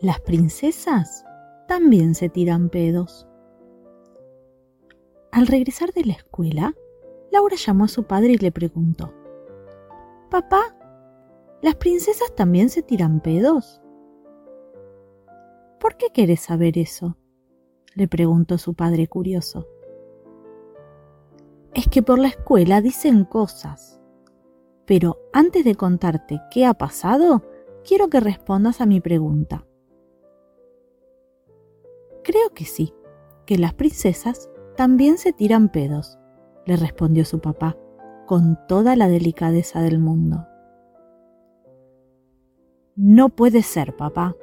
[0.00, 1.24] Las princesas
[1.66, 3.26] también se tiran pedos.
[5.32, 6.72] Al regresar de la escuela,
[7.32, 9.12] Laura llamó a su padre y le preguntó,
[10.30, 10.76] Papá,
[11.62, 13.82] ¿las princesas también se tiran pedos?
[15.80, 17.16] ¿Por qué quieres saber eso?
[17.96, 19.66] le preguntó su padre curioso.
[21.74, 24.00] Es que por la escuela dicen cosas.
[24.86, 27.42] Pero antes de contarte qué ha pasado,
[27.82, 29.64] quiero que respondas a mi pregunta.
[32.28, 32.92] Creo que sí,
[33.46, 36.18] que las princesas también se tiran pedos,
[36.66, 37.78] le respondió su papá,
[38.26, 40.46] con toda la delicadeza del mundo.
[42.96, 44.36] No puede ser, papá.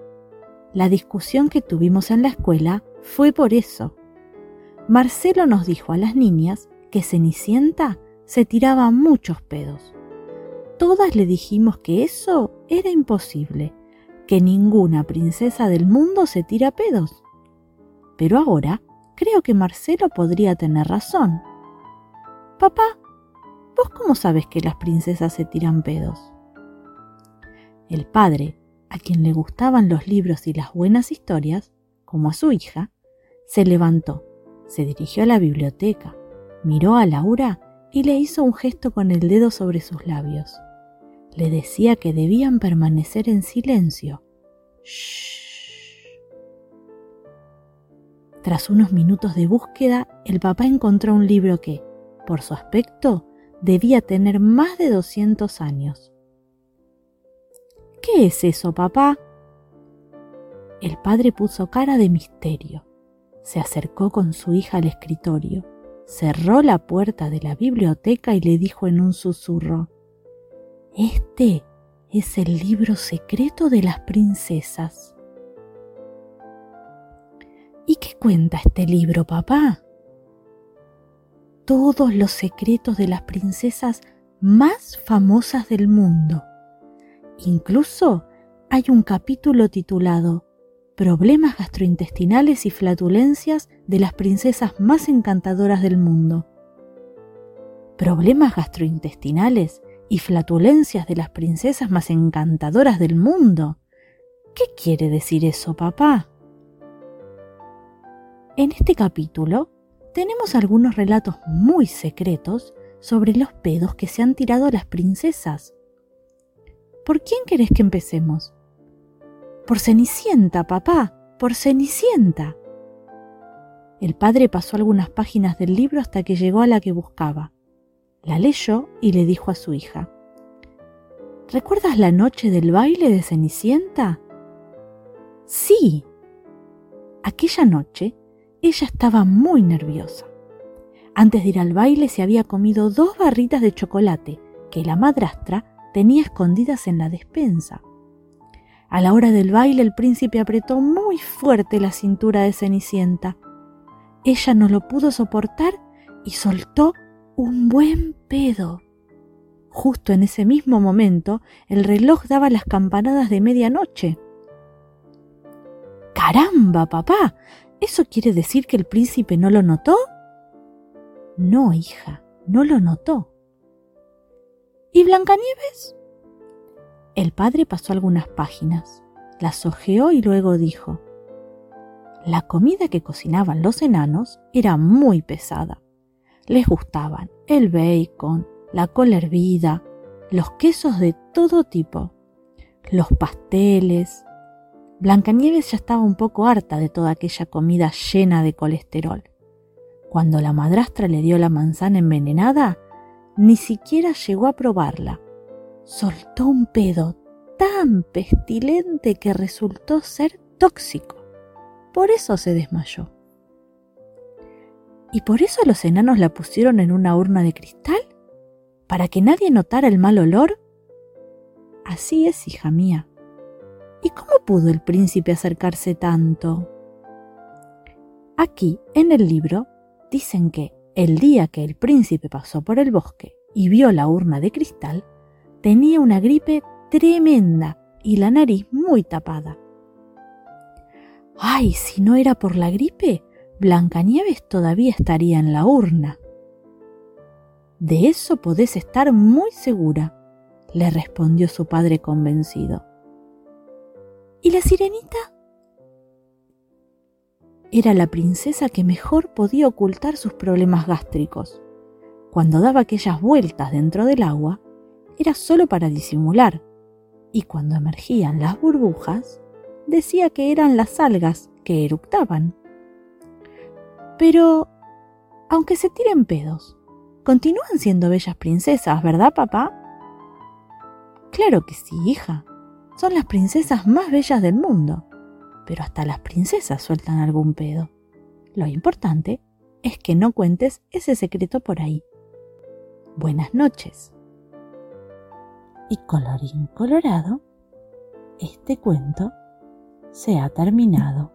[0.73, 3.95] La discusión que tuvimos en la escuela fue por eso.
[4.87, 9.93] Marcelo nos dijo a las niñas que Cenicienta se tiraba muchos pedos.
[10.79, 13.75] Todas le dijimos que eso era imposible,
[14.25, 17.21] que ninguna princesa del mundo se tira pedos.
[18.17, 18.81] Pero ahora
[19.15, 21.41] creo que Marcelo podría tener razón.
[22.59, 22.97] Papá,
[23.75, 26.31] ¿vos cómo sabes que las princesas se tiran pedos?
[27.89, 28.57] El padre,
[28.89, 31.71] a quien le gustaban los libros y las buenas historias,
[32.05, 32.91] como a su hija,
[33.45, 34.23] se levantó,
[34.67, 36.15] se dirigió a la biblioteca,
[36.63, 37.59] miró a Laura
[37.91, 40.55] y le hizo un gesto con el dedo sobre sus labios.
[41.35, 44.23] Le decía que debían permanecer en silencio.
[48.45, 51.83] Tras unos minutos de búsqueda, el papá encontró un libro que,
[52.25, 53.27] por su aspecto,
[53.61, 56.13] debía tener más de 200 años.
[58.01, 59.17] ¿Qué es eso, papá?
[60.79, 62.85] El padre puso cara de misterio
[63.45, 65.63] se acercó con su hija al escritorio,
[66.07, 69.87] cerró la puerta de la biblioteca y le dijo en un susurro,
[70.97, 71.63] Este
[72.09, 75.14] es el libro secreto de las princesas.
[77.87, 79.83] ¿Y qué cuenta este libro, papá?
[81.65, 84.01] Todos los secretos de las princesas
[84.41, 86.43] más famosas del mundo.
[87.45, 88.25] Incluso
[88.69, 90.45] hay un capítulo titulado
[90.95, 96.47] problemas gastrointestinales y flatulencias de las princesas más encantadoras del mundo.
[97.97, 103.77] ¿Problemas gastrointestinales y flatulencias de las princesas más encantadoras del mundo?
[104.53, 106.29] ¿Qué quiere decir eso, papá?
[108.57, 109.69] En este capítulo
[110.13, 115.75] tenemos algunos relatos muy secretos sobre los pedos que se han tirado las princesas.
[117.05, 118.53] ¿Por quién querés que empecemos?
[119.67, 122.55] Por Cenicienta, papá, por Cenicienta.
[123.99, 127.51] El padre pasó algunas páginas del libro hasta que llegó a la que buscaba.
[128.23, 130.09] La leyó y le dijo a su hija,
[131.51, 134.21] ¿Recuerdas la noche del baile de Cenicienta?
[135.45, 136.05] Sí.
[137.21, 138.15] Aquella noche
[138.67, 140.25] ella estaba muy nerviosa.
[141.13, 144.39] Antes de ir al baile se había comido dos barritas de chocolate
[144.69, 147.81] que la madrastra tenía escondidas en la despensa.
[148.89, 153.37] A la hora del baile el príncipe apretó muy fuerte la cintura de Cenicienta.
[154.23, 155.73] Ella no lo pudo soportar
[156.23, 156.93] y soltó
[157.35, 158.81] un buen pedo.
[159.69, 164.17] Justo en ese mismo momento el reloj daba las campanadas de medianoche.
[166.13, 167.35] ¡Caramba, papá!
[167.81, 169.95] ¿Eso quiere decir que el príncipe no lo notó?
[171.37, 173.31] No, hija, no lo notó.
[174.91, 175.95] ¿Y Blancanieves?
[177.15, 179.03] El padre pasó algunas páginas,
[179.39, 180.99] las hojeó y luego dijo,
[182.25, 185.81] La comida que cocinaban los enanos era muy pesada.
[186.47, 189.83] Les gustaban el bacon, la cola hervida,
[190.31, 192.13] los quesos de todo tipo,
[192.91, 194.24] los pasteles.
[194.99, 199.23] Blancanieves ya estaba un poco harta de toda aquella comida llena de colesterol.
[200.09, 202.77] Cuando la madrastra le dio la manzana envenenada,
[203.37, 205.19] ni siquiera llegó a probarla
[205.85, 207.15] soltó un pedo
[207.57, 211.23] tan pestilente que resultó ser tóxico.
[211.93, 213.11] Por eso se desmayó.
[215.13, 217.99] ¿Y por eso los enanos la pusieron en una urna de cristal?
[218.87, 220.59] ¿Para que nadie notara el mal olor?
[221.85, 223.07] Así es, hija mía.
[224.05, 226.69] ¿Y cómo pudo el príncipe acercarse tanto?
[228.37, 229.65] Aquí, en el libro,
[230.11, 234.39] dicen que el día que el príncipe pasó por el bosque y vio la urna
[234.39, 235.03] de cristal,
[235.63, 236.61] tenía una gripe
[236.91, 239.57] tremenda y la nariz muy tapada.
[241.39, 243.23] Ay, si no era por la gripe,
[243.59, 246.19] Blancanieves todavía estaría en la urna.
[247.79, 250.15] De eso podés estar muy segura,
[250.75, 252.85] le respondió su padre convencido.
[254.45, 255.17] ¿Y la sirenita?
[257.71, 261.63] era la princesa que mejor podía ocultar sus problemas gástricos.
[262.31, 264.61] Cuando daba aquellas vueltas dentro del agua,
[265.17, 266.61] era solo para disimular,
[267.31, 269.41] y cuando emergían las burbujas,
[269.87, 272.55] decía que eran las algas que eructaban.
[274.19, 274.67] Pero,
[275.49, 276.77] aunque se tiren pedos,
[277.23, 279.73] continúan siendo bellas princesas, ¿verdad, papá?
[281.31, 282.45] Claro que sí, hija.
[282.95, 285.05] Son las princesas más bellas del mundo
[285.65, 287.89] pero hasta las princesas sueltan algún pedo.
[288.53, 289.41] Lo importante
[289.81, 292.03] es que no cuentes ese secreto por ahí.
[293.17, 294.13] Buenas noches.
[295.89, 297.41] Y colorín colorado,
[298.39, 299.31] este cuento
[300.11, 301.33] se ha terminado.